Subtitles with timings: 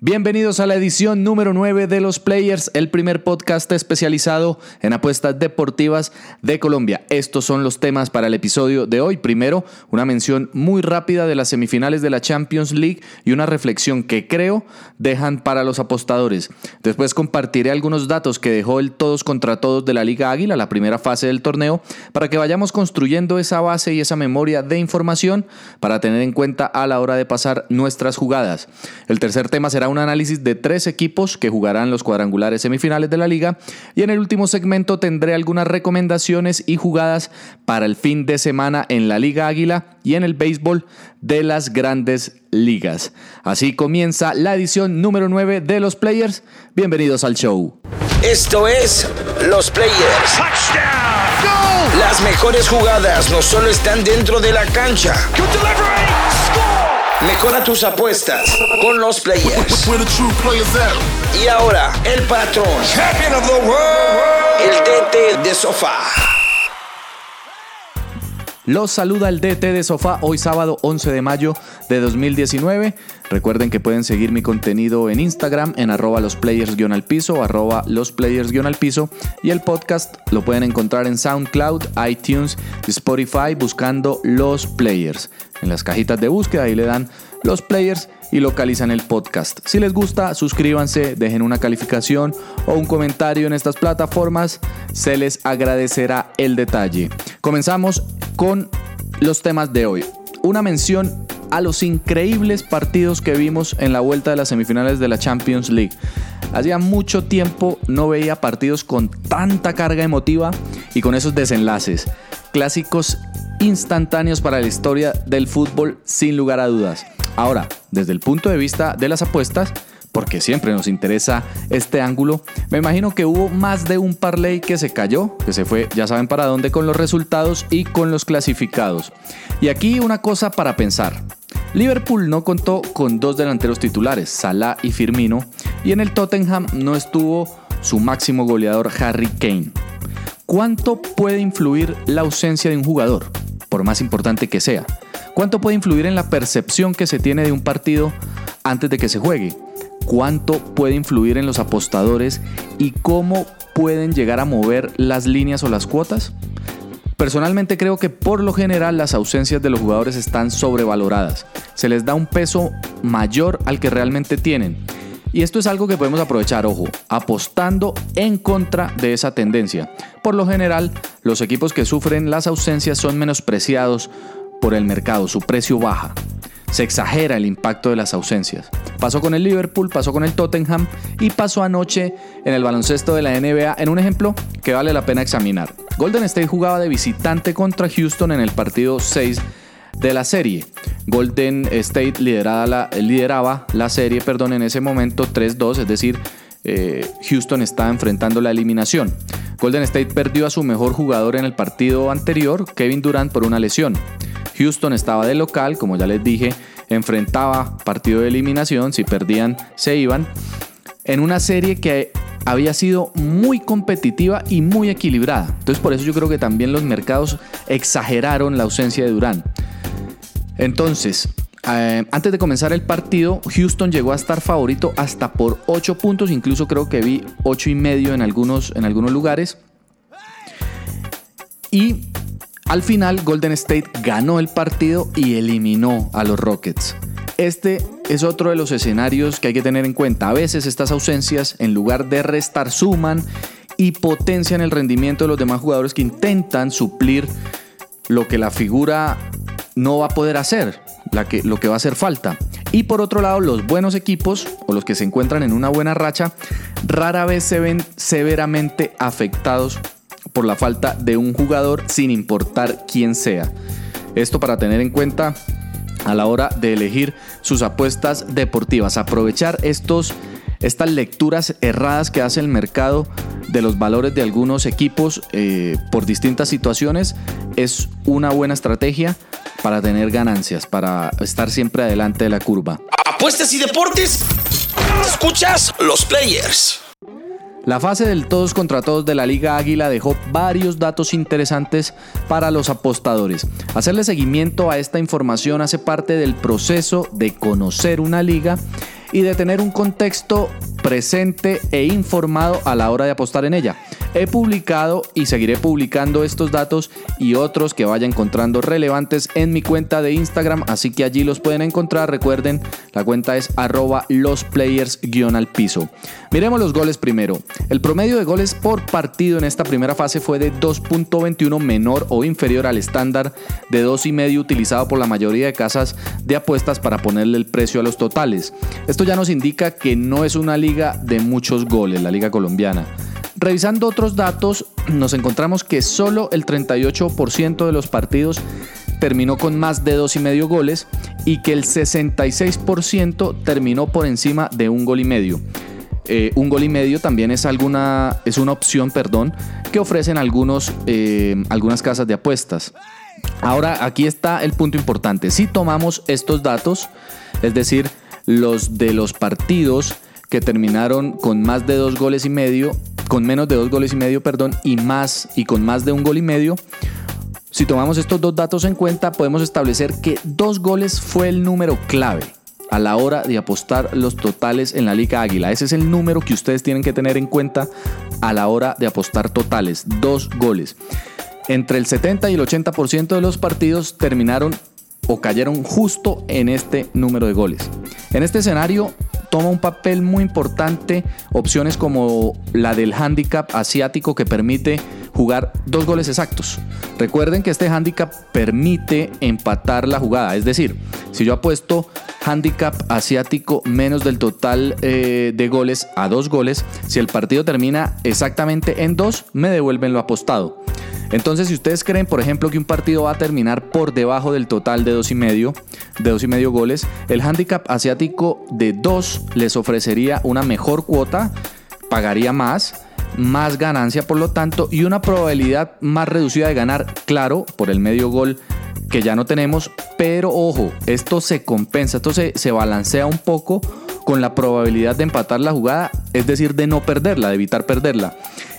[0.00, 5.40] Bienvenidos a la edición número 9 de Los Players, el primer podcast especializado en apuestas
[5.40, 7.04] deportivas de Colombia.
[7.10, 9.16] Estos son los temas para el episodio de hoy.
[9.16, 14.04] Primero, una mención muy rápida de las semifinales de la Champions League y una reflexión
[14.04, 14.64] que creo
[14.98, 16.50] dejan para los apostadores.
[16.84, 20.68] Después compartiré algunos datos que dejó el todos contra todos de la Liga Águila, la
[20.68, 25.44] primera fase del torneo, para que vayamos construyendo esa base y esa memoria de información
[25.80, 28.68] para tener en cuenta a la hora de pasar nuestras jugadas.
[29.08, 33.16] El tercer tema será un análisis de tres equipos que jugarán los cuadrangulares semifinales de
[33.16, 33.58] la liga
[33.94, 37.30] y en el último segmento tendré algunas recomendaciones y jugadas
[37.64, 40.86] para el fin de semana en la Liga Águila y en el béisbol
[41.20, 43.12] de las grandes ligas.
[43.42, 46.42] Así comienza la edición número 9 de los Players.
[46.74, 47.80] Bienvenidos al show.
[48.22, 49.08] Esto es
[49.48, 50.38] Los Players.
[51.98, 55.14] Las mejores jugadas no solo están dentro de la cancha.
[57.26, 58.48] Mejora tus apuestas
[58.80, 59.86] con los players.
[61.42, 62.64] Y ahora, el patrón.
[64.60, 66.37] El DT de sofá.
[68.68, 71.54] Los saluda el DT de Sofá hoy sábado 11 de mayo
[71.88, 72.94] de 2019.
[73.30, 78.12] Recuerden que pueden seguir mi contenido en Instagram en arroba los players-al piso, arroba los
[78.12, 79.08] players-al piso
[79.42, 85.30] y el podcast lo pueden encontrar en SoundCloud, iTunes Spotify buscando los players.
[85.62, 87.08] En las cajitas de búsqueda ahí le dan
[87.44, 89.60] los players y localizan el podcast.
[89.64, 92.34] Si les gusta, suscríbanse, dejen una calificación
[92.66, 94.60] o un comentario en estas plataformas,
[94.92, 97.10] se les agradecerá el detalle.
[97.40, 98.02] Comenzamos
[98.36, 98.70] con
[99.20, 100.04] los temas de hoy.
[100.42, 105.08] Una mención a los increíbles partidos que vimos en la vuelta de las semifinales de
[105.08, 105.96] la Champions League.
[106.52, 110.50] Hacía mucho tiempo no veía partidos con tanta carga emotiva
[110.94, 112.06] y con esos desenlaces.
[112.52, 113.18] Clásicos
[113.60, 117.04] instantáneos para la historia del fútbol sin lugar a dudas.
[117.38, 119.72] Ahora, desde el punto de vista de las apuestas,
[120.10, 124.76] porque siempre nos interesa este ángulo, me imagino que hubo más de un parlay que
[124.76, 128.24] se cayó, que se fue, ya saben para dónde, con los resultados y con los
[128.24, 129.12] clasificados.
[129.60, 131.22] Y aquí una cosa para pensar.
[131.74, 135.44] Liverpool no contó con dos delanteros titulares, Salah y Firmino,
[135.84, 139.70] y en el Tottenham no estuvo su máximo goleador Harry Kane.
[140.44, 143.30] ¿Cuánto puede influir la ausencia de un jugador,
[143.68, 144.84] por más importante que sea?
[145.38, 148.12] ¿Cuánto puede influir en la percepción que se tiene de un partido
[148.64, 149.56] antes de que se juegue?
[150.04, 152.40] ¿Cuánto puede influir en los apostadores
[152.76, 156.32] y cómo pueden llegar a mover las líneas o las cuotas?
[157.16, 161.46] Personalmente creo que por lo general las ausencias de los jugadores están sobrevaloradas.
[161.74, 162.72] Se les da un peso
[163.04, 164.76] mayor al que realmente tienen.
[165.32, 169.88] Y esto es algo que podemos aprovechar, ojo, apostando en contra de esa tendencia.
[170.22, 170.90] Por lo general,
[171.22, 174.10] los equipos que sufren las ausencias son menospreciados
[174.60, 176.14] por el mercado, su precio baja.
[176.70, 178.68] Se exagera el impacto de las ausencias.
[178.98, 180.86] Pasó con el Liverpool, pasó con el Tottenham
[181.20, 182.14] y pasó anoche
[182.44, 185.72] en el baloncesto de la NBA en un ejemplo que vale la pena examinar.
[185.96, 189.40] Golden State jugaba de visitante contra Houston en el partido 6
[189.98, 190.66] de la serie.
[191.06, 196.18] Golden State lideraba la serie perdón, en ese momento 3-2, es decir,
[196.64, 199.14] eh, Houston estaba enfrentando la eliminación.
[199.60, 203.58] Golden State perdió a su mejor jugador en el partido anterior, Kevin Durant, por una
[203.58, 203.94] lesión.
[204.58, 206.52] Houston estaba de local, como ya les dije,
[206.88, 210.26] enfrentaba partido de eliminación, si perdían se iban,
[211.04, 212.12] en una serie que
[212.44, 215.46] había sido muy competitiva y muy equilibrada.
[215.58, 219.44] Entonces por eso yo creo que también los mercados exageraron la ausencia de Durán.
[220.56, 221.28] Entonces,
[221.70, 226.30] eh, antes de comenzar el partido, Houston llegó a estar favorito hasta por 8 puntos,
[226.30, 229.58] incluso creo que vi 8 y medio en algunos, en algunos lugares.
[231.70, 232.06] Y
[232.68, 236.96] al final, Golden State ganó el partido y eliminó a los Rockets.
[237.38, 240.28] Este es otro de los escenarios que hay que tener en cuenta.
[240.28, 243.22] A veces estas ausencias, en lugar de restar, suman
[243.76, 247.26] y potencian el rendimiento de los demás jugadores que intentan suplir
[248.08, 249.16] lo que la figura
[249.74, 250.80] no va a poder hacer,
[251.44, 252.36] lo que va a hacer falta.
[252.70, 255.94] Y por otro lado, los buenos equipos o los que se encuentran en una buena
[255.94, 256.32] racha
[256.86, 259.78] rara vez se ven severamente afectados
[260.32, 263.50] por la falta de un jugador sin importar quién sea.
[264.14, 265.34] Esto para tener en cuenta
[266.04, 268.96] a la hora de elegir sus apuestas deportivas.
[268.96, 270.12] Aprovechar estos,
[270.60, 273.06] estas lecturas erradas que hace el mercado
[273.48, 277.14] de los valores de algunos equipos eh, por distintas situaciones
[277.56, 279.16] es una buena estrategia
[279.62, 282.80] para tener ganancias, para estar siempre adelante de la curva.
[283.04, 284.24] Apuestas y deportes.
[285.06, 286.87] Escuchas los players.
[287.64, 291.92] La fase del todos contra todos de la Liga Águila dejó varios datos interesantes
[292.28, 293.46] para los apostadores.
[293.74, 298.58] Hacerle seguimiento a esta información hace parte del proceso de conocer una liga
[299.12, 300.48] y de tener un contexto
[300.82, 303.76] presente e informado a la hora de apostar en ella.
[304.14, 309.60] He publicado y seguiré publicando estos datos y otros que vaya encontrando relevantes en mi
[309.60, 312.10] cuenta de Instagram, así que allí los pueden encontrar.
[312.10, 312.62] Recuerden,
[312.92, 315.88] la cuenta es arroba losplayers-al piso.
[316.30, 317.38] Miremos los goles primero.
[317.68, 322.24] El promedio de goles por partido en esta primera fase fue de 2.21 menor o
[322.24, 323.34] inferior al estándar
[323.70, 327.82] de 2,5 utilizado por la mayoría de casas de apuestas para ponerle el precio a
[327.82, 328.54] los totales.
[328.98, 332.84] Esto ya nos indica que no es una liga de muchos goles, la liga colombiana.
[333.36, 338.40] Revisando otros datos, nos encontramos que solo el 38% de los partidos
[338.98, 340.88] terminó con más de dos y medio goles
[341.24, 345.40] y que el 66% terminó por encima de un gol y medio.
[346.06, 349.32] Eh, un gol y medio también es, alguna, es una opción perdón,
[349.70, 352.74] que ofrecen algunos, eh, algunas casas de apuestas.
[353.42, 355.30] Ahora aquí está el punto importante.
[355.30, 356.88] Si tomamos estos datos,
[357.42, 357.88] es decir,
[358.28, 359.94] los de los partidos
[360.28, 362.76] que terminaron con más de dos goles y medio,
[363.08, 366.04] con menos de dos goles y medio, perdón, y más y con más de un
[366.04, 366.54] gol y medio.
[367.50, 371.78] Si tomamos estos dos datos en cuenta, podemos establecer que dos goles fue el número
[371.88, 372.34] clave
[372.70, 375.50] a la hora de apostar los totales en la Liga Águila.
[375.50, 377.66] Ese es el número que ustedes tienen que tener en cuenta
[378.20, 380.76] a la hora de apostar totales, dos goles.
[381.48, 384.54] Entre el 70 y el 80% de los partidos terminaron
[385.08, 387.68] o cayeron justo en este número de goles.
[388.12, 388.94] En este escenario
[389.30, 394.80] toma un papel muy importante opciones como la del handicap asiático que permite
[395.12, 396.58] jugar dos goles exactos.
[396.98, 400.76] Recuerden que este handicap permite empatar la jugada, es decir,
[401.10, 401.88] si yo apuesto
[402.24, 407.96] handicap asiático menos del total eh, de goles a dos goles, si el partido termina
[408.04, 410.62] exactamente en dos, me devuelven lo apostado.
[411.10, 414.46] Entonces, si ustedes creen, por ejemplo, que un partido va a terminar por debajo del
[414.46, 415.54] total de dos y medio,
[415.98, 421.32] de dos y medio goles, el handicap asiático de 2 les ofrecería una mejor cuota,
[421.88, 422.82] pagaría más,
[423.16, 427.80] más ganancia por lo tanto y una probabilidad más reducida de ganar, claro, por el
[427.80, 428.38] medio gol
[428.90, 433.60] que ya no tenemos, pero ojo, esto se compensa, esto se, se balancea un poco
[434.04, 438.16] con la probabilidad de empatar la jugada, es decir, de no perderla, de evitar perderla.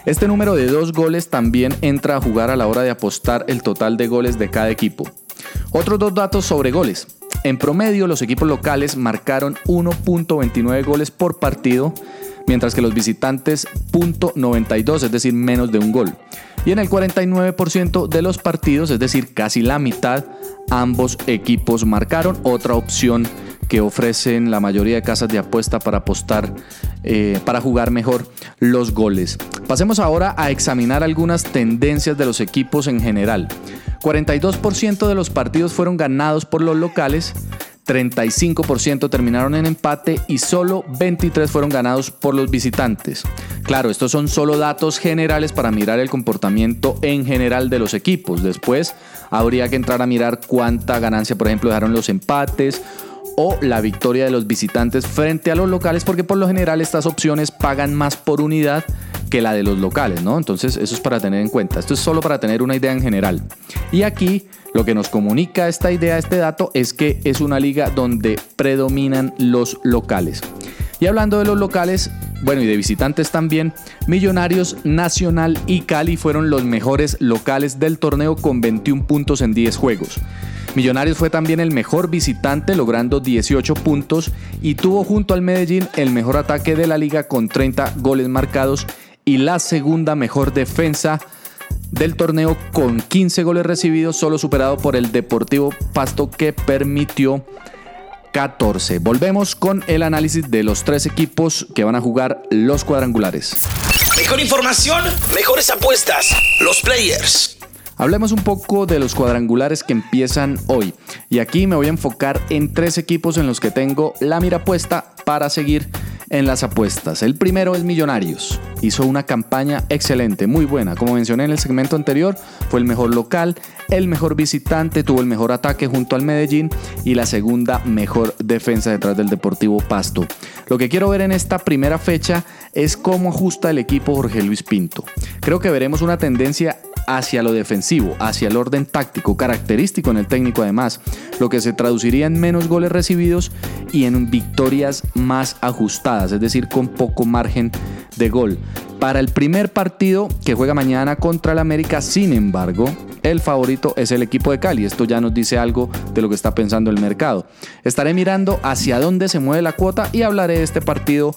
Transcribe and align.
Este 0.09 0.27
número 0.27 0.55
de 0.55 0.65
dos 0.65 0.91
goles 0.91 1.29
también 1.29 1.71
entra 1.83 2.15
a 2.15 2.19
jugar 2.19 2.49
a 2.49 2.55
la 2.55 2.65
hora 2.65 2.81
de 2.81 2.89
apostar 2.89 3.45
el 3.47 3.61
total 3.61 3.95
de 3.95 4.07
goles 4.07 4.39
de 4.39 4.49
cada 4.49 4.71
equipo. 4.71 5.07
Otros 5.69 5.99
dos 5.99 6.15
datos 6.15 6.45
sobre 6.45 6.71
goles. 6.71 7.19
En 7.43 7.59
promedio, 7.59 8.07
los 8.07 8.23
equipos 8.23 8.47
locales 8.47 8.97
marcaron 8.97 9.53
1.29 9.67 10.83
goles 10.83 11.11
por 11.11 11.37
partido, 11.37 11.93
mientras 12.47 12.73
que 12.73 12.81
los 12.81 12.95
visitantes 12.95 13.67
0.92, 13.91 15.03
es 15.03 15.11
decir, 15.11 15.33
menos 15.33 15.71
de 15.71 15.77
un 15.77 15.91
gol. 15.91 16.15
Y 16.65 16.71
en 16.71 16.79
el 16.79 16.89
49% 16.89 18.07
de 18.07 18.21
los 18.23 18.39
partidos, 18.39 18.89
es 18.89 18.97
decir, 18.97 19.35
casi 19.35 19.61
la 19.61 19.77
mitad, 19.77 20.25
ambos 20.71 21.19
equipos 21.27 21.85
marcaron. 21.85 22.39
Otra 22.41 22.73
opción 22.73 23.27
que 23.69 23.79
ofrecen 23.79 24.49
la 24.49 24.59
mayoría 24.59 24.95
de 24.95 25.03
casas 25.03 25.29
de 25.29 25.37
apuesta 25.37 25.77
para 25.77 25.99
apostar, 25.99 26.53
eh, 27.03 27.39
para 27.45 27.61
jugar 27.61 27.91
mejor 27.91 28.27
los 28.59 28.93
goles. 28.93 29.37
Pasemos 29.67 29.99
ahora 29.99 30.35
a 30.37 30.51
examinar 30.51 31.03
algunas 31.03 31.43
tendencias 31.43 32.17
de 32.17 32.25
los 32.25 32.41
equipos 32.41 32.87
en 32.87 32.99
general. 32.99 33.47
42% 34.01 35.07
de 35.07 35.15
los 35.15 35.29
partidos 35.29 35.73
fueron 35.73 35.97
ganados 35.97 36.45
por 36.45 36.61
los 36.61 36.75
locales, 36.75 37.33
35% 37.89 39.09
terminaron 39.09 39.55
en 39.55 39.65
empate 39.65 40.19
y 40.27 40.37
solo 40.37 40.85
23 40.99 41.49
fueron 41.49 41.69
ganados 41.69 42.11
por 42.11 42.35
los 42.35 42.51
visitantes. 42.51 43.23
Claro, 43.63 43.89
estos 43.89 44.11
son 44.11 44.27
solo 44.27 44.57
datos 44.57 44.99
generales 44.99 45.53
para 45.53 45.71
mirar 45.71 45.99
el 45.99 46.09
comportamiento 46.09 46.99
en 47.01 47.25
general 47.25 47.69
de 47.69 47.79
los 47.79 47.93
equipos. 47.93 48.43
Después 48.43 48.93
habría 49.31 49.69
que 49.69 49.75
entrar 49.75 50.01
a 50.01 50.07
mirar 50.07 50.39
cuánta 50.45 50.99
ganancia, 50.99 51.35
por 51.35 51.47
ejemplo, 51.47 51.69
dejaron 51.69 51.93
los 51.93 52.09
empates 52.09 52.81
o 53.41 53.57
la 53.61 53.79
victoria 53.79 54.25
de 54.25 54.31
los 54.31 54.47
visitantes 54.47 55.07
frente 55.07 55.49
a 55.49 55.55
los 55.55 55.69
locales, 55.69 56.03
porque 56.03 56.25
por 56.25 56.37
lo 56.37 56.45
general 56.45 56.81
estas 56.81 57.05
opciones 57.05 57.51
pagan 57.51 57.95
más 57.95 58.17
por 58.17 58.41
unidad 58.41 58.83
que 59.29 59.41
la 59.41 59.53
de 59.53 59.63
los 59.63 59.77
locales, 59.77 60.23
¿no? 60.23 60.37
Entonces 60.37 60.75
eso 60.75 60.93
es 60.93 60.99
para 60.99 61.21
tener 61.21 61.39
en 61.39 61.47
cuenta. 61.47 61.79
Esto 61.79 61.93
es 61.93 62.01
solo 62.01 62.19
para 62.19 62.41
tener 62.41 62.61
una 62.61 62.75
idea 62.75 62.91
en 62.91 63.01
general. 63.01 63.41
Y 63.93 64.01
aquí 64.01 64.49
lo 64.73 64.83
que 64.83 64.93
nos 64.93 65.07
comunica 65.07 65.69
esta 65.69 65.89
idea, 65.89 66.17
este 66.17 66.35
dato, 66.35 66.69
es 66.73 66.91
que 66.91 67.21
es 67.23 67.39
una 67.39 67.61
liga 67.61 67.89
donde 67.91 68.37
predominan 68.57 69.33
los 69.37 69.79
locales. 69.83 70.41
Y 70.99 71.05
hablando 71.05 71.39
de 71.39 71.45
los 71.45 71.57
locales, 71.57 72.11
bueno, 72.41 72.61
y 72.61 72.65
de 72.65 72.75
visitantes 72.75 73.31
también, 73.31 73.71
Millonarios, 74.05 74.75
Nacional 74.83 75.57
y 75.65 75.83
Cali 75.83 76.17
fueron 76.17 76.49
los 76.49 76.65
mejores 76.65 77.15
locales 77.21 77.79
del 77.79 77.99
torneo 77.99 78.35
con 78.35 78.59
21 78.59 79.07
puntos 79.07 79.39
en 79.39 79.53
10 79.53 79.77
juegos. 79.77 80.19
Millonarios 80.75 81.17
fue 81.17 81.29
también 81.29 81.59
el 81.59 81.71
mejor 81.71 82.09
visitante 82.09 82.75
logrando 82.75 83.19
18 83.19 83.73
puntos 83.73 84.31
y 84.61 84.75
tuvo 84.75 85.03
junto 85.03 85.33
al 85.33 85.41
Medellín 85.41 85.87
el 85.95 86.11
mejor 86.11 86.37
ataque 86.37 86.75
de 86.75 86.87
la 86.87 86.97
liga 86.97 87.27
con 87.27 87.49
30 87.49 87.95
goles 87.97 88.27
marcados 88.29 88.85
y 89.25 89.37
la 89.37 89.59
segunda 89.59 90.15
mejor 90.15 90.53
defensa 90.53 91.19
del 91.91 92.15
torneo 92.15 92.57
con 92.71 93.01
15 93.01 93.43
goles 93.43 93.65
recibidos, 93.65 94.15
solo 94.15 94.37
superado 94.37 94.77
por 94.77 94.95
el 94.95 95.11
Deportivo 95.11 95.73
Pasto 95.93 96.29
que 96.29 96.53
permitió 96.53 97.43
14. 98.31 98.99
Volvemos 98.99 99.55
con 99.55 99.83
el 99.87 100.03
análisis 100.03 100.49
de 100.49 100.63
los 100.63 100.83
tres 100.83 101.05
equipos 101.05 101.67
que 101.73 101.83
van 101.83 101.95
a 101.95 102.01
jugar 102.01 102.43
los 102.51 102.83
cuadrangulares. 102.83 103.55
Mejor 104.17 104.39
información, 104.39 105.03
mejores 105.33 105.69
apuestas, 105.69 106.29
los 106.61 106.81
players. 106.81 107.58
Hablemos 107.99 108.31
un 108.31 108.41
poco 108.41 108.85
de 108.85 108.97
los 108.97 109.13
cuadrangulares 109.13 109.83
que 109.83 109.91
empiezan 109.91 110.57
hoy. 110.67 110.93
Y 111.29 111.39
aquí 111.39 111.67
me 111.67 111.75
voy 111.75 111.87
a 111.87 111.89
enfocar 111.89 112.39
en 112.49 112.73
tres 112.73 112.97
equipos 112.97 113.37
en 113.37 113.45
los 113.45 113.59
que 113.59 113.71
tengo 113.71 114.13
la 114.21 114.39
mira 114.39 114.63
puesta 114.63 115.13
para 115.25 115.49
seguir 115.49 115.89
en 116.29 116.45
las 116.45 116.63
apuestas. 116.63 117.23
El 117.23 117.35
primero 117.35 117.75
es 117.75 117.83
Millonarios. 117.83 118.57
Hizo 118.81 119.05
una 119.05 119.23
campaña 119.23 119.83
excelente, 119.89 120.47
muy 120.47 120.63
buena. 120.63 120.95
Como 120.95 121.15
mencioné 121.15 121.43
en 121.43 121.51
el 121.51 121.59
segmento 121.59 121.97
anterior, 121.97 122.37
fue 122.69 122.79
el 122.79 122.85
mejor 122.85 123.13
local, 123.13 123.55
el 123.89 124.07
mejor 124.07 124.35
visitante, 124.35 125.03
tuvo 125.03 125.19
el 125.19 125.27
mejor 125.27 125.51
ataque 125.51 125.87
junto 125.87 126.15
al 126.15 126.21
Medellín 126.21 126.69
y 127.03 127.15
la 127.15 127.25
segunda 127.25 127.79
mejor 127.79 128.33
defensa 128.37 128.91
detrás 128.91 129.17
del 129.17 129.27
Deportivo 129.27 129.79
Pasto. 129.79 130.25
Lo 130.67 130.77
que 130.77 130.87
quiero 130.87 131.09
ver 131.09 131.19
en 131.19 131.33
esta 131.33 131.59
primera 131.59 131.97
fecha 131.97 132.45
es 132.71 132.95
cómo 132.95 133.29
ajusta 133.29 133.71
el 133.71 133.77
equipo 133.77 134.15
Jorge 134.15 134.41
Luis 134.41 134.63
Pinto. 134.63 135.03
Creo 135.41 135.59
que 135.59 135.71
veremos 135.71 136.01
una 136.01 136.17
tendencia 136.17 136.77
hacia 137.17 137.41
lo 137.41 137.51
defensivo, 137.51 138.15
hacia 138.19 138.47
el 138.49 138.57
orden 138.57 138.85
táctico, 138.85 139.35
característico 139.35 140.11
en 140.11 140.17
el 140.17 140.27
técnico 140.27 140.61
además, 140.61 141.01
lo 141.39 141.49
que 141.49 141.59
se 141.59 141.73
traduciría 141.73 142.27
en 142.27 142.39
menos 142.39 142.67
goles 142.67 142.91
recibidos 142.91 143.51
y 143.91 144.05
en 144.05 144.29
victorias 144.29 145.03
más 145.15 145.57
ajustadas, 145.61 146.31
es 146.31 146.39
decir, 146.39 146.67
con 146.69 146.87
poco 146.87 147.25
margen 147.25 147.71
de 148.15 148.29
gol. 148.29 148.59
Para 148.99 149.19
el 149.19 149.29
primer 149.29 149.73
partido 149.73 150.27
que 150.45 150.53
juega 150.53 150.73
mañana 150.73 151.15
contra 151.15 151.53
el 151.53 151.59
América, 151.59 152.01
sin 152.01 152.33
embargo, 152.33 152.85
el 153.23 153.39
favorito 153.39 153.93
es 153.97 154.11
el 154.11 154.21
equipo 154.21 154.51
de 154.51 154.59
Cali. 154.59 154.85
Esto 154.85 155.05
ya 155.05 155.19
nos 155.19 155.33
dice 155.33 155.57
algo 155.57 155.89
de 156.13 156.21
lo 156.21 156.29
que 156.29 156.35
está 156.35 156.53
pensando 156.53 156.89
el 156.89 156.99
mercado. 156.99 157.47
Estaré 157.83 158.13
mirando 158.13 158.59
hacia 158.63 158.99
dónde 158.99 159.29
se 159.29 159.39
mueve 159.39 159.61
la 159.61 159.73
cuota 159.73 160.09
y 160.11 160.21
hablaré 160.21 160.57
de 160.57 160.63
este 160.63 160.81
partido 160.81 161.35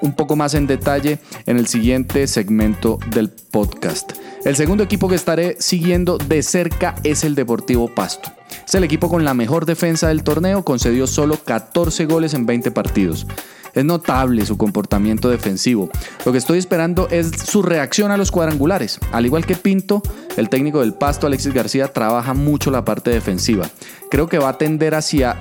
un 0.00 0.12
poco 0.14 0.36
más 0.36 0.54
en 0.54 0.66
detalle 0.66 1.18
en 1.46 1.58
el 1.58 1.66
siguiente 1.66 2.26
segmento 2.26 2.98
del 3.10 3.30
podcast. 3.30 4.12
El 4.44 4.56
segundo 4.56 4.84
equipo 4.84 5.08
que 5.08 5.14
estaré 5.14 5.56
siguiendo 5.58 6.18
de 6.18 6.42
cerca 6.42 6.94
es 7.02 7.24
el 7.24 7.34
Deportivo 7.34 7.88
Pasto. 7.94 8.30
Es 8.66 8.74
el 8.74 8.84
equipo 8.84 9.08
con 9.08 9.24
la 9.24 9.34
mejor 9.34 9.66
defensa 9.66 10.08
del 10.08 10.22
torneo, 10.22 10.64
concedió 10.64 11.06
solo 11.06 11.38
14 11.42 12.06
goles 12.06 12.34
en 12.34 12.46
20 12.46 12.70
partidos. 12.70 13.26
Es 13.74 13.84
notable 13.84 14.46
su 14.46 14.56
comportamiento 14.56 15.28
defensivo. 15.28 15.90
Lo 16.24 16.32
que 16.32 16.38
estoy 16.38 16.58
esperando 16.58 17.08
es 17.10 17.30
su 17.30 17.62
reacción 17.62 18.10
a 18.10 18.16
los 18.16 18.30
cuadrangulares. 18.30 19.00
Al 19.12 19.26
igual 19.26 19.46
que 19.46 19.56
Pinto, 19.56 20.00
el 20.36 20.48
técnico 20.48 20.80
del 20.80 20.94
Pasto, 20.94 21.26
Alexis 21.26 21.52
García, 21.52 21.92
trabaja 21.92 22.34
mucho 22.34 22.70
la 22.70 22.84
parte 22.84 23.10
defensiva. 23.10 23.68
Creo 24.10 24.28
que 24.28 24.38
va 24.38 24.50
a 24.50 24.58
tender 24.58 24.94
hacia 24.94 25.40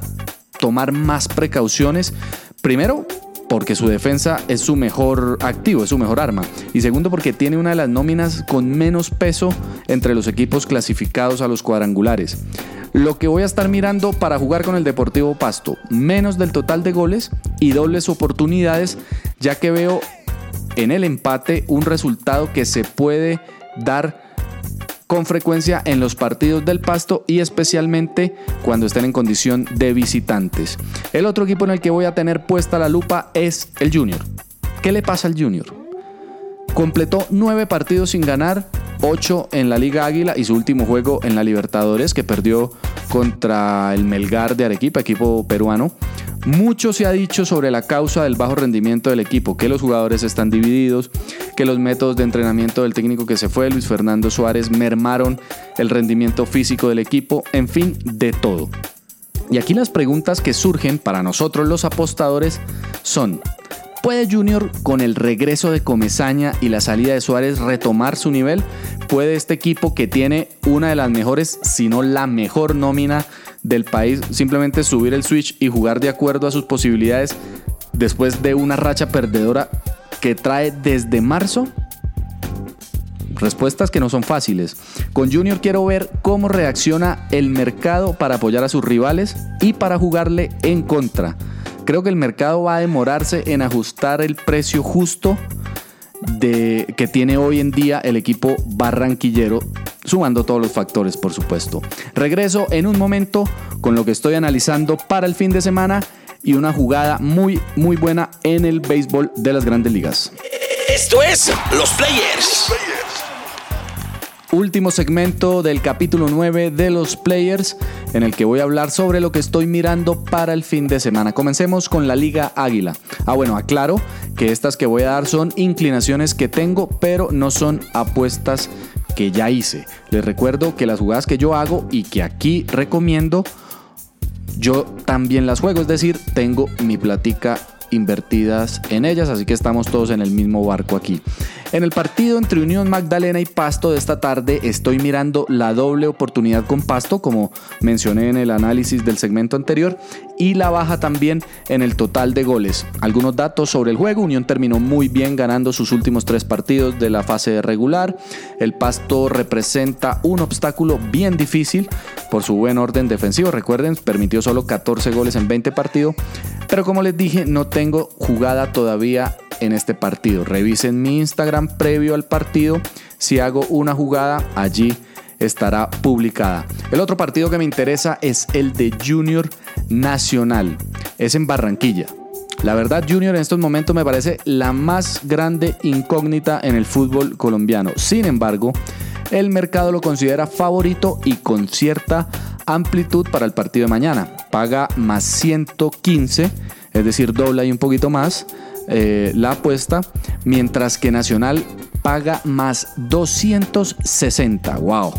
tomar 0.60 0.92
más 0.92 1.28
precauciones. 1.28 2.14
Primero, 2.62 3.06
porque 3.54 3.76
su 3.76 3.88
defensa 3.88 4.40
es 4.48 4.62
su 4.62 4.76
mejor 4.76 5.38
activo, 5.42 5.84
es 5.84 5.90
su 5.92 6.00
mejor 6.00 6.20
arma. 6.20 6.42
Y 6.74 6.82
segundo, 6.82 7.12
porque 7.12 7.34
tiene 7.34 7.56
una 7.56 7.70
de 7.70 7.76
las 7.76 7.88
nóminas 7.88 8.44
con 8.50 8.68
menos 8.68 9.12
peso 9.12 9.54
entre 9.88 10.16
los 10.16 10.26
equipos 10.26 10.66
clasificados 10.66 11.40
a 11.40 11.48
los 11.48 11.62
cuadrangulares. 11.62 12.40
Lo 12.94 13.20
que 13.20 13.28
voy 13.28 13.44
a 13.44 13.46
estar 13.46 13.70
mirando 13.70 14.12
para 14.12 14.40
jugar 14.40 14.64
con 14.64 14.76
el 14.76 14.84
Deportivo 14.84 15.36
Pasto, 15.38 15.78
menos 15.92 16.40
del 16.40 16.52
total 16.52 16.82
de 16.82 16.94
goles 16.94 17.30
y 17.60 17.74
dobles 17.74 18.10
oportunidades, 18.10 18.98
ya 19.40 19.54
que 19.54 19.70
veo 19.70 20.02
en 20.76 20.90
el 20.90 21.04
empate 21.04 21.64
un 21.68 21.84
resultado 21.84 22.52
que 22.54 22.66
se 22.66 22.84
puede 22.84 23.40
dar 23.78 24.33
con 25.14 25.28
frecuencia 25.28 25.80
en 25.86 26.00
los 26.00 26.16
partidos 26.16 26.66
del 26.66 26.80
Pasto 26.80 27.24
y 27.28 27.38
especialmente 27.38 28.34
cuando 28.64 28.88
estén 28.88 29.06
en 29.06 29.12
condición 29.12 29.68
de 29.76 29.94
visitantes. 29.94 30.80
El 31.14 31.28
otro 31.28 31.44
equipo 31.44 31.66
en 31.66 31.72
el 31.72 31.82
que 31.82 31.92
voy 31.92 32.06
a 32.06 32.16
tener 32.16 32.48
puesta 32.48 32.80
la 32.80 32.90
lupa 32.90 33.30
es 33.36 33.70
el 33.80 33.96
Junior. 33.96 34.18
¿Qué 34.82 34.92
le 34.92 35.04
pasa 35.04 35.28
al 35.28 35.40
Junior? 35.40 35.68
Completó 36.74 37.28
nueve 37.30 37.68
partidos 37.68 38.10
sin 38.10 38.22
ganar 38.22 38.68
8 39.02 39.50
en 39.52 39.70
la 39.70 39.78
Liga 39.78 40.08
Águila 40.08 40.34
y 40.36 40.46
su 40.46 40.56
último 40.56 40.88
juego 40.88 41.20
en 41.22 41.36
la 41.36 41.44
Libertadores 41.44 42.16
que 42.16 42.24
perdió 42.24 42.72
contra 43.10 43.94
el 43.94 44.06
Melgar 44.06 44.56
de 44.56 44.66
Arequipa, 44.66 45.02
equipo 45.02 45.48
peruano. 45.48 45.92
Mucho 46.46 46.92
se 46.92 47.06
ha 47.06 47.12
dicho 47.12 47.46
sobre 47.46 47.72
la 47.72 47.84
causa 47.84 48.24
del 48.24 48.36
bajo 48.36 48.56
rendimiento 48.56 49.10
del 49.10 49.22
equipo, 49.22 49.56
que 49.56 49.70
los 49.70 49.80
jugadores 49.80 50.24
están 50.24 50.50
divididos, 50.50 51.10
que 51.56 51.66
los 51.66 51.80
métodos 51.80 52.18
de 52.18 52.24
entrenamiento 52.24 52.84
del 52.84 52.94
técnico 52.94 53.26
que 53.26 53.38
se 53.38 53.48
fue, 53.48 53.70
Luis 53.70 53.88
Fernando 53.88 54.30
Suárez, 54.30 54.70
mermaron 54.70 55.40
el 55.78 55.90
rendimiento 55.90 56.46
físico 56.46 56.90
del 56.90 57.00
equipo, 57.00 57.44
en 57.54 57.70
fin, 57.70 57.98
de 58.04 58.34
todo. 58.34 58.70
Y 59.50 59.58
aquí 59.58 59.74
las 59.74 59.90
preguntas 59.90 60.42
que 60.42 60.54
surgen 60.54 61.00
para 61.00 61.24
nosotros 61.24 61.68
los 61.68 61.86
apostadores 61.86 62.60
son, 63.04 63.42
¿Puede 64.04 64.30
Junior 64.30 64.70
con 64.84 65.00
el 65.00 65.16
regreso 65.16 65.72
de 65.72 65.82
Comezaña 65.82 66.52
y 66.60 66.68
la 66.68 66.82
salida 66.82 67.14
de 67.14 67.22
Suárez 67.22 67.60
retomar 67.60 68.18
su 68.18 68.32
nivel? 68.32 68.62
¿Puede 69.08 69.36
este 69.36 69.54
equipo 69.54 69.96
que 69.96 70.08
tiene 70.08 70.50
una 70.68 70.90
de 70.90 70.96
las 70.96 71.10
mejores, 71.10 71.58
si 71.64 71.88
no 71.88 72.04
la 72.04 72.28
mejor 72.28 72.76
nómina 72.76 73.26
del 73.64 73.86
país, 73.86 74.22
simplemente 74.32 74.84
subir 74.84 75.14
el 75.14 75.24
switch 75.24 75.56
y 75.60 75.70
jugar 75.70 76.00
de 76.00 76.10
acuerdo 76.10 76.48
a 76.48 76.52
sus 76.52 76.66
posibilidades 76.66 77.36
después 77.94 78.42
de 78.42 78.54
una 78.54 78.76
racha 78.76 79.10
perdedora 79.10 79.70
que 80.22 80.36
trae 80.36 80.72
desde 80.72 81.22
marzo? 81.22 81.68
Respuestas 83.36 83.92
que 83.92 84.00
no 84.00 84.10
son 84.10 84.24
fáciles. 84.24 84.78
Con 85.12 85.32
Junior 85.32 85.60
quiero 85.60 85.86
ver 85.86 86.10
cómo 86.22 86.48
reacciona 86.48 87.28
el 87.32 87.50
mercado 87.50 88.14
para 88.14 88.36
apoyar 88.36 88.64
a 88.64 88.70
sus 88.70 88.84
rivales 88.84 89.36
y 89.60 89.74
para 89.74 89.98
jugarle 89.98 90.50
en 90.62 90.82
contra. 90.82 91.36
Creo 91.86 92.04
que 92.04 92.10
el 92.10 92.16
mercado 92.16 92.64
va 92.64 92.78
a 92.78 92.80
demorarse 92.80 93.44
en 93.48 93.62
ajustar 93.62 94.22
el 94.22 94.36
precio 94.36 94.84
justo 94.84 95.38
de, 96.40 96.94
que 96.96 97.08
tiene 97.08 97.38
hoy 97.38 97.60
en 97.60 97.72
día 97.72 98.00
el 98.00 98.16
equipo 98.16 98.56
barranquillero, 98.66 99.60
sumando 100.04 100.44
todos 100.44 100.62
los 100.62 100.72
factores, 100.72 101.18
por 101.18 101.34
supuesto. 101.34 101.82
Regreso 102.14 102.68
en 102.72 102.88
un 102.88 102.98
momento 102.98 103.44
con 103.82 103.96
lo 103.96 104.06
que 104.06 104.12
estoy 104.12 104.36
analizando 104.36 104.98
para 104.98 105.28
el 105.28 105.36
fin 105.36 105.52
de 105.52 105.62
semana 105.62 106.02
y 106.44 106.54
una 106.54 106.74
jugada 106.74 107.20
muy, 107.20 107.60
muy 107.76 107.96
buena 107.96 108.30
en 108.44 108.66
el 108.66 108.80
béisbol 108.80 109.32
de 109.36 109.54
las 109.54 109.66
grandes 109.66 109.94
ligas. 109.94 110.32
Esto 110.90 111.24
es 111.24 111.52
Los 111.72 111.90
Players 111.92 112.72
último 114.54 114.92
segmento 114.92 115.64
del 115.64 115.82
capítulo 115.82 116.28
9 116.30 116.70
de 116.70 116.92
los 116.92 117.16
players 117.16 117.76
en 118.14 118.22
el 118.22 118.36
que 118.36 118.46
voy 118.46 118.60
a 118.60 118.64
hablar 118.64 118.92
sobre 118.92 119.20
lo 119.20 119.32
que 119.32 119.40
estoy 119.40 119.66
mirando 119.66 120.24
para 120.24 120.54
el 120.54 120.64
fin 120.64 120.88
de 120.88 121.00
semana. 121.00 121.34
Comencemos 121.34 121.90
con 121.90 122.08
la 122.08 122.16
Liga 122.16 122.52
Águila. 122.56 122.96
Ah, 123.26 123.34
bueno, 123.34 123.58
aclaro 123.58 124.00
que 124.38 124.52
estas 124.52 124.78
que 124.78 124.86
voy 124.86 125.02
a 125.02 125.12
dar 125.12 125.26
son 125.26 125.52
inclinaciones 125.56 126.36
que 126.36 126.48
tengo, 126.48 126.88
pero 126.88 127.30
no 127.32 127.50
son 127.50 127.82
apuestas 127.94 128.70
que 129.16 129.32
ya 129.32 129.50
hice. 129.50 129.86
Les 130.10 130.24
recuerdo 130.24 130.76
que 130.76 130.86
las 130.86 131.00
jugadas 131.00 131.26
que 131.26 131.38
yo 131.38 131.56
hago 131.56 131.88
y 131.92 132.04
que 132.04 132.24
aquí 132.24 132.66
recomiendo, 132.68 133.44
yo 134.58 134.84
también 135.06 135.46
las 135.46 135.60
juego, 135.60 135.82
es 135.82 135.88
decir, 135.88 136.20
tengo 136.34 136.68
mi 136.84 136.98
platica 136.98 137.60
invertidas 137.92 138.82
en 138.90 139.06
ellas, 139.06 139.30
así 139.30 139.46
que 139.46 139.54
estamos 139.54 139.88
todos 139.88 140.10
en 140.10 140.22
el 140.22 140.32
mismo 140.32 140.66
barco 140.66 140.96
aquí. 140.96 141.22
En 141.74 141.82
el 141.82 141.90
partido 141.90 142.38
entre 142.38 142.62
Unión 142.62 142.88
Magdalena 142.88 143.40
y 143.40 143.46
Pasto 143.46 143.92
de 143.92 143.98
esta 143.98 144.20
tarde 144.20 144.60
estoy 144.62 145.00
mirando 145.00 145.48
la 145.50 145.74
doble 145.74 146.06
oportunidad 146.06 146.68
con 146.68 146.84
Pasto, 146.84 147.20
como 147.20 147.52
mencioné 147.82 148.30
en 148.30 148.38
el 148.38 148.52
análisis 148.52 149.04
del 149.04 149.18
segmento 149.18 149.56
anterior, 149.56 149.98
y 150.38 150.54
la 150.54 150.70
baja 150.70 151.00
también 151.00 151.42
en 151.70 151.82
el 151.82 151.96
total 151.96 152.36
de 152.36 152.44
goles. 152.44 152.86
Algunos 153.02 153.36
datos 153.36 153.72
sobre 153.72 153.90
el 153.90 153.98
juego, 153.98 154.22
Unión 154.22 154.46
terminó 154.46 154.80
muy 154.80 155.08
bien 155.08 155.36
ganando 155.36 155.74
sus 155.74 155.92
últimos 155.92 156.26
tres 156.26 156.46
partidos 156.46 157.00
de 157.00 157.10
la 157.10 157.24
fase 157.24 157.60
regular. 157.64 158.18
El 158.60 158.76
Pasto 158.76 159.28
representa 159.28 160.20
un 160.22 160.42
obstáculo 160.42 161.00
bien 161.12 161.38
difícil 161.38 161.90
por 162.30 162.44
su 162.44 162.54
buen 162.54 162.78
orden 162.78 163.08
defensivo. 163.08 163.50
Recuerden, 163.50 163.96
permitió 163.96 164.44
solo 164.44 164.68
14 164.68 165.10
goles 165.10 165.36
en 165.36 165.48
20 165.48 165.72
partidos, 165.72 166.14
pero 166.70 166.84
como 166.84 167.02
les 167.02 167.18
dije, 167.18 167.46
no 167.48 167.66
tengo 167.66 168.10
jugada 168.20 168.72
todavía 168.72 169.36
en 169.64 169.72
este 169.74 169.94
partido. 169.94 170.46
Revisen 170.46 171.02
mi 171.02 171.20
Instagram 171.20 171.68
previo 171.78 172.16
al 172.16 172.26
partido. 172.26 172.82
Si 173.18 173.40
hago 173.40 173.66
una 173.70 173.94
jugada, 173.94 174.46
allí 174.56 174.96
estará 175.40 175.90
publicada. 175.90 176.66
El 176.92 177.00
otro 177.00 177.18
partido 177.18 177.50
que 177.50 177.58
me 177.58 177.64
interesa 177.64 178.18
es 178.22 178.48
el 178.54 178.74
de 178.74 178.92
Junior 179.06 179.50
Nacional. 179.90 180.78
Es 181.18 181.36
en 181.36 181.48
Barranquilla. 181.48 182.08
La 182.64 182.76
verdad, 182.76 183.04
Junior 183.08 183.36
en 183.36 183.42
estos 183.42 183.60
momentos 183.60 183.96
me 183.96 184.06
parece 184.06 184.38
la 184.46 184.72
más 184.72 185.22
grande 185.24 185.76
incógnita 185.84 186.62
en 186.64 186.76
el 186.76 186.86
fútbol 186.86 187.36
colombiano. 187.36 187.92
Sin 187.98 188.26
embargo, 188.26 188.72
el 189.32 189.50
mercado 189.50 189.92
lo 189.92 190.00
considera 190.00 190.48
favorito 190.48 191.20
y 191.26 191.36
con 191.36 191.68
cierta 191.68 192.30
amplitud 192.66 193.28
para 193.30 193.46
el 193.46 193.54
partido 193.54 193.86
de 193.86 193.90
mañana. 193.90 194.30
Paga 194.50 194.88
más 194.96 195.24
115, 195.24 196.50
es 196.94 197.06
decir, 197.06 197.34
dobla 197.34 197.66
y 197.66 197.72
un 197.72 197.78
poquito 197.78 198.10
más 198.10 198.46
eh, 198.88 199.32
la 199.36 199.52
apuesta, 199.52 200.02
mientras 200.46 200.98
que 200.98 201.12
Nacional 201.12 201.64
paga 202.02 202.42
más 202.44 202.94
260. 202.98 204.78
¡Wow! 204.78 205.14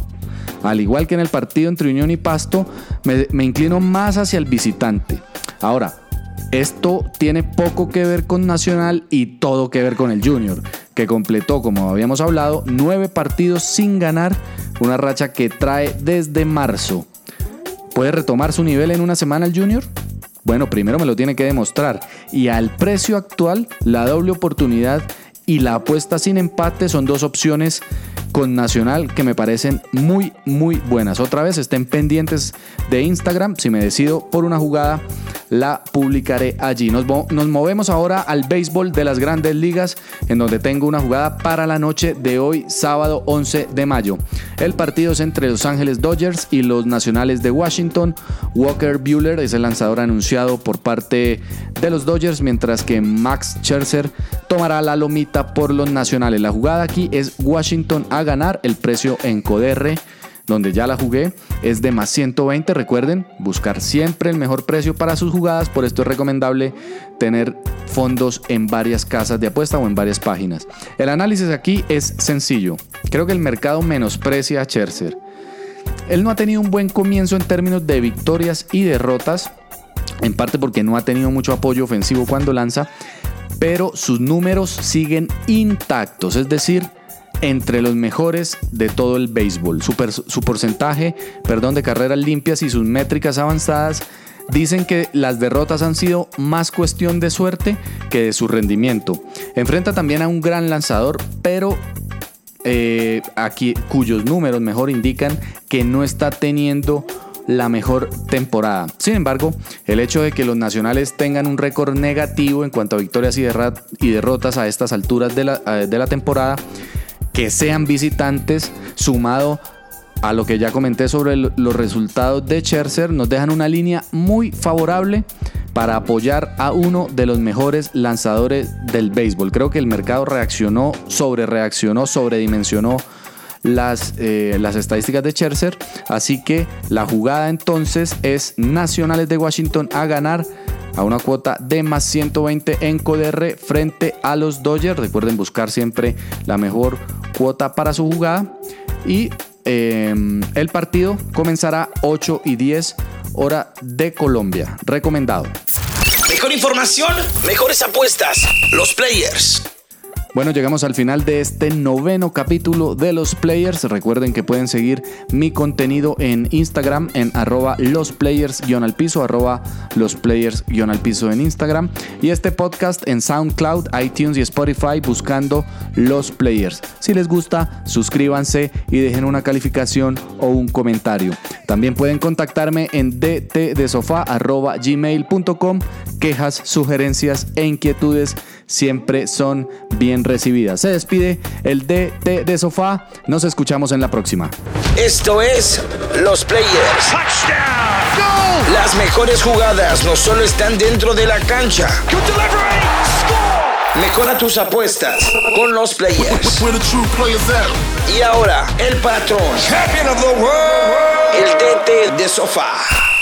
Al 0.62 0.80
igual 0.80 1.06
que 1.06 1.14
en 1.14 1.21
el 1.21 1.28
partido 1.28 1.68
entre 1.68 1.90
Unión 1.90 2.11
y 2.11 2.16
Pasto, 2.16 2.66
me, 3.04 3.26
me 3.30 3.44
inclino 3.44 3.80
más 3.80 4.16
hacia 4.16 4.38
el 4.38 4.47
visitante. 4.47 5.21
Ahora, 5.61 5.94
esto 6.52 7.04
tiene 7.18 7.42
poco 7.42 7.88
que 7.88 8.04
ver 8.04 8.26
con 8.26 8.47
Nacional 8.47 9.04
y 9.11 9.26
todo 9.38 9.71
que 9.71 9.83
ver 9.83 9.97
con 9.97 10.11
el 10.11 10.23
Junior, 10.23 10.62
que 10.94 11.06
completó, 11.06 11.62
como 11.62 11.90
habíamos 11.90 12.21
hablado, 12.21 12.62
nueve 12.66 13.09
partidos 13.09 13.64
sin 13.64 13.99
ganar, 13.99 14.37
una 14.80 14.97
racha 14.97 15.33
que 15.33 15.49
trae 15.49 15.94
desde 16.00 16.44
marzo. 16.44 17.06
¿Puede 17.94 18.12
retomar 18.12 18.52
su 18.52 18.62
nivel 18.64 18.90
en 18.90 19.00
una 19.00 19.16
semana 19.16 19.47
el 19.47 19.59
Junior? 19.59 19.85
Bueno, 20.44 20.68
primero 20.68 20.98
me 20.98 21.06
lo 21.06 21.16
tiene 21.16 21.34
que 21.34 21.44
demostrar. 21.44 22.00
Y 22.30 22.48
al 22.48 22.70
precio 22.76 23.16
actual, 23.16 23.66
la 23.84 24.06
doble 24.06 24.30
oportunidad 24.30 25.02
y 25.46 25.60
la 25.60 25.74
apuesta 25.74 26.18
sin 26.18 26.38
empate 26.38 26.88
son 26.88 27.04
dos 27.04 27.22
opciones 27.22 27.82
con 28.32 28.54
Nacional 28.54 29.12
que 29.14 29.22
me 29.22 29.34
parecen 29.34 29.80
muy, 29.92 30.32
muy 30.44 30.76
buenas. 30.76 31.20
Otra 31.20 31.42
vez 31.42 31.56
estén 31.56 31.86
pendientes 31.86 32.52
de 32.90 33.02
Instagram. 33.02 33.56
Si 33.56 33.70
me 33.70 33.82
decido 33.82 34.28
por 34.30 34.44
una 34.44 34.58
jugada, 34.58 35.00
la 35.58 35.84
publicaré 35.84 36.56
allí. 36.58 36.90
Nos, 36.90 37.06
movemos 37.06 37.88
ahora 37.88 38.20
al 38.20 38.42
béisbol 38.49 38.92
de 38.92 39.04
las 39.04 39.18
grandes 39.18 39.54
ligas, 39.54 39.96
en 40.28 40.38
donde 40.38 40.58
tengo 40.58 40.87
una 40.87 41.00
jugada 41.00 41.38
para 41.38 41.66
la 41.66 41.78
noche 41.78 42.14
de 42.14 42.38
hoy, 42.38 42.64
sábado 42.68 43.23
11 43.26 43.68
de 43.73 43.87
mayo. 43.87 44.18
El 44.58 44.75
partido 44.75 45.12
es 45.12 45.20
entre 45.20 45.49
Los 45.49 45.64
Ángeles 45.64 46.00
Dodgers 46.00 46.49
y 46.50 46.62
los 46.62 46.87
Nacionales 46.87 47.42
de 47.42 47.50
Washington. 47.50 48.14
Walker 48.54 48.99
Bueller 48.99 49.38
es 49.38 49.54
el 49.54 49.62
lanzador 49.62 50.00
anunciado 50.00 50.58
por 50.58 50.78
parte 50.78 51.40
de 51.80 51.90
los 51.90 52.04
Dodgers, 52.04 52.40
mientras 52.40 52.82
que 52.82 53.00
Max 53.00 53.56
Scherzer 53.62 54.11
tomará 54.49 54.82
la 54.82 54.96
lomita 54.96 55.54
por 55.54 55.73
los 55.73 55.90
Nacionales. 55.90 56.40
La 56.40 56.50
jugada 56.50 56.82
aquí 56.82 57.08
es 57.12 57.34
Washington 57.38 58.06
a 58.11 58.25
ganar. 58.25 58.61
El 58.64 58.75
precio 58.75 59.18
en 59.23 59.42
Coderre 59.42 59.96
donde 60.46 60.72
ya 60.72 60.86
la 60.86 60.96
jugué, 60.96 61.32
es 61.62 61.80
de 61.80 61.90
más 61.90 62.10
120. 62.10 62.74
Recuerden 62.74 63.26
buscar 63.38 63.80
siempre 63.80 64.30
el 64.30 64.36
mejor 64.36 64.66
precio 64.66 64.94
para 64.94 65.16
sus 65.16 65.32
jugadas, 65.32 65.68
por 65.68 65.84
esto 65.84 66.02
es 66.02 66.08
recomendable 66.08 66.74
tener 67.18 67.56
fondos 67.86 68.42
en 68.48 68.66
varias 68.66 69.06
casas 69.06 69.40
de 69.40 69.46
apuesta 69.46 69.78
o 69.78 69.86
en 69.86 69.94
varias 69.94 70.20
páginas. 70.20 70.66
El 70.98 71.08
análisis 71.08 71.48
aquí 71.48 71.84
es 71.88 72.14
sencillo. 72.18 72.76
Creo 73.10 73.26
que 73.26 73.32
el 73.32 73.38
mercado 73.38 73.82
menosprecia 73.82 74.60
a 74.60 74.64
Scherzer. 74.64 75.16
Él 76.08 76.22
no 76.22 76.30
ha 76.30 76.36
tenido 76.36 76.60
un 76.60 76.70
buen 76.70 76.88
comienzo 76.88 77.36
en 77.36 77.42
términos 77.42 77.86
de 77.86 78.00
victorias 78.00 78.66
y 78.72 78.82
derrotas, 78.82 79.50
en 80.20 80.34
parte 80.34 80.58
porque 80.58 80.82
no 80.82 80.96
ha 80.96 81.04
tenido 81.04 81.30
mucho 81.30 81.52
apoyo 81.52 81.84
ofensivo 81.84 82.26
cuando 82.26 82.52
lanza, 82.52 82.88
pero 83.58 83.92
sus 83.94 84.20
números 84.20 84.70
siguen 84.70 85.28
intactos, 85.46 86.36
es 86.36 86.48
decir, 86.48 86.84
entre 87.44 87.82
los 87.82 87.94
mejores 87.94 88.56
de 88.72 88.88
todo 88.88 89.18
el 89.18 89.28
béisbol. 89.28 89.82
Su, 89.82 90.40
porcentaje 90.40 91.14
perdón, 91.46 91.74
de 91.74 91.82
carreras 91.82 92.18
limpias 92.18 92.62
y 92.62 92.70
sus 92.70 92.84
métricas 92.84 93.36
avanzadas 93.36 94.02
dicen 94.48 94.86
que 94.86 95.08
las 95.12 95.40
derrotas 95.40 95.82
han 95.82 95.94
sido 95.94 96.30
más 96.38 96.70
cuestión 96.70 97.20
de 97.20 97.28
suerte 97.28 97.76
que 98.08 98.22
de 98.22 98.32
su 98.32 98.48
rendimiento. 98.48 99.22
Enfrenta 99.56 99.92
también 99.92 100.22
a 100.22 100.28
un 100.28 100.40
gran 100.40 100.70
lanzador, 100.70 101.18
pero 101.42 101.76
eh, 102.64 103.20
aquí 103.36 103.74
cuyos 103.90 104.24
números 104.24 104.62
mejor 104.62 104.88
indican 104.88 105.38
que 105.68 105.84
no 105.84 106.02
está 106.02 106.30
teniendo 106.30 107.04
la 107.46 107.68
mejor 107.68 108.08
temporada. 108.30 108.86
Sin 108.96 109.16
embargo, 109.16 109.52
el 109.84 110.00
hecho 110.00 110.22
de 110.22 110.32
que 110.32 110.46
los 110.46 110.56
nacionales 110.56 111.14
tengan 111.14 111.46
un 111.46 111.58
récord 111.58 111.94
negativo 111.94 112.64
en 112.64 112.70
cuanto 112.70 112.96
a 112.96 113.00
victorias 113.00 113.36
y, 113.36 113.42
derrotas 113.42 114.56
a 114.56 114.66
estas 114.66 114.94
alturas 114.94 115.34
de 115.34 115.44
la, 115.44 115.60
eh, 115.66 115.86
de 115.86 115.98
la 115.98 116.06
temporada, 116.06 116.56
que 117.35 117.50
sean 117.50 117.85
visitantes, 117.85 118.73
sumado 118.95 119.61
a 120.23 120.33
lo 120.33 120.47
que 120.47 120.59
ya 120.59 120.71
comenté 120.71 121.09
sobre 121.09 121.37
los 121.37 121.76
resultados 121.76 122.47
de 122.47 122.61
Scherzer, 122.61 123.11
nos 123.11 123.29
dejan 123.29 123.50
una 123.50 123.69
línea 123.69 124.03
muy 124.12 124.53
favorable 124.53 125.25
para 125.75 125.97
apoyar 125.97 126.55
a 126.57 126.73
uno 126.73 127.09
de 127.12 127.26
los 127.26 127.41
mejores 127.41 127.91
lanzadores 127.93 128.71
del 128.87 129.11
béisbol. 129.11 129.53
Creo 129.53 129.69
que 129.69 129.81
el 129.81 129.87
mercado 129.87 130.25
reaccionó, 130.25 130.93
sobre 131.09 131.45
reaccionó, 131.45 132.07
sobredimensionó 132.07 132.97
las, 133.62 134.14
eh, 134.19 134.57
las 134.61 134.76
estadísticas 134.76 135.25
de 135.25 135.33
Scherzer. 135.33 135.76
Así 136.09 136.43
que 136.43 136.67
la 136.88 137.05
jugada 137.05 137.49
entonces 137.49 138.17
es 138.23 138.55
Nacionales 138.57 139.29
de 139.29 139.37
Washington 139.37 139.88
a 139.93 140.07
ganar 140.07 140.47
a 140.96 141.02
una 141.02 141.18
cuota 141.18 141.56
de 141.60 141.82
más 141.82 142.04
120 142.04 142.78
en 142.80 142.98
CODR 142.98 143.56
frente 143.56 144.14
a 144.22 144.36
los 144.36 144.62
Dodgers. 144.62 144.98
Recuerden 144.98 145.36
buscar 145.36 145.70
siempre 145.70 146.16
la 146.46 146.58
mejor 146.58 146.98
cuota 147.36 147.74
para 147.74 147.92
su 147.92 148.10
jugada. 148.10 148.58
Y 149.06 149.30
em, 149.64 150.42
el 150.54 150.68
partido 150.68 151.16
comenzará 151.34 151.90
8 152.02 152.42
y 152.44 152.56
10 152.56 152.96
hora 153.34 153.72
de 153.82 154.12
Colombia. 154.14 154.76
Recomendado. 154.82 155.44
Mejor 156.28 156.52
información, 156.52 157.12
mejores 157.46 157.82
apuestas. 157.82 158.38
Los 158.72 158.94
players. 158.94 159.74
Bueno, 160.35 160.50
llegamos 160.50 160.83
al 160.83 160.97
final 160.97 161.25
de 161.25 161.41
este 161.41 161.71
noveno 161.71 162.33
capítulo 162.33 162.97
de 162.97 163.12
los 163.12 163.37
players. 163.37 163.85
Recuerden 163.85 164.33
que 164.33 164.43
pueden 164.43 164.67
seguir 164.67 165.00
mi 165.31 165.53
contenido 165.53 166.17
en 166.19 166.49
Instagram 166.50 167.09
en 167.14 167.31
arroba 167.35 167.76
los 167.79 168.11
players-al 168.11 168.95
piso, 168.97 169.23
arroba 169.23 169.62
los 169.95 170.17
players-al 170.17 170.99
piso 170.99 171.31
en 171.31 171.41
Instagram. 171.41 171.88
Y 172.21 172.31
este 172.31 172.50
podcast 172.50 173.07
en 173.07 173.23
SoundCloud, 173.23 173.87
iTunes 174.03 174.37
y 174.37 174.41
Spotify 174.41 175.00
buscando 175.00 175.64
los 175.95 176.33
players. 176.33 176.81
Si 176.99 177.14
les 177.14 177.29
gusta, 177.29 177.85
suscríbanse 177.87 178.73
y 178.91 178.99
dejen 178.99 179.25
una 179.25 179.43
calificación 179.43 180.19
o 180.41 180.49
un 180.49 180.67
comentario. 180.67 181.33
También 181.69 181.95
pueden 181.95 182.19
contactarme 182.19 182.88
en 182.93 183.21
gmail.com 184.83 185.79
Quejas, 186.25 186.62
sugerencias 186.64 187.49
e 187.54 187.66
inquietudes 187.66 188.35
siempre 188.66 189.26
son 189.26 189.69
bien 189.99 190.25
recibidas. 190.25 190.81
Se 190.81 190.88
despide 190.88 191.38
el 191.64 191.87
DT 191.87 192.47
de 192.47 192.57
Sofá. 192.57 193.11
Nos 193.27 193.44
escuchamos 193.44 193.92
en 193.92 194.01
la 194.01 194.11
próxima. 194.11 194.48
Esto 194.96 195.42
es 195.42 195.83
Los 196.22 196.46
Players. 196.46 197.12
Las 198.72 198.94
mejores 198.94 199.42
jugadas 199.42 200.03
no 200.07 200.16
solo 200.16 200.40
están 200.40 200.79
dentro 200.79 201.12
de 201.12 201.27
la 201.27 201.38
cancha. 201.40 201.90
Mejora 204.01 204.38
tus 204.38 204.57
apuestas 204.57 205.31
con 205.55 205.75
los 205.75 205.94
players. 205.94 206.62
Y 208.16 208.22
ahora, 208.22 208.66
el 208.79 208.96
patrón. 208.96 209.42
El 211.35 211.51
DT 211.59 212.16
de 212.16 212.29
sofá. 212.31 213.13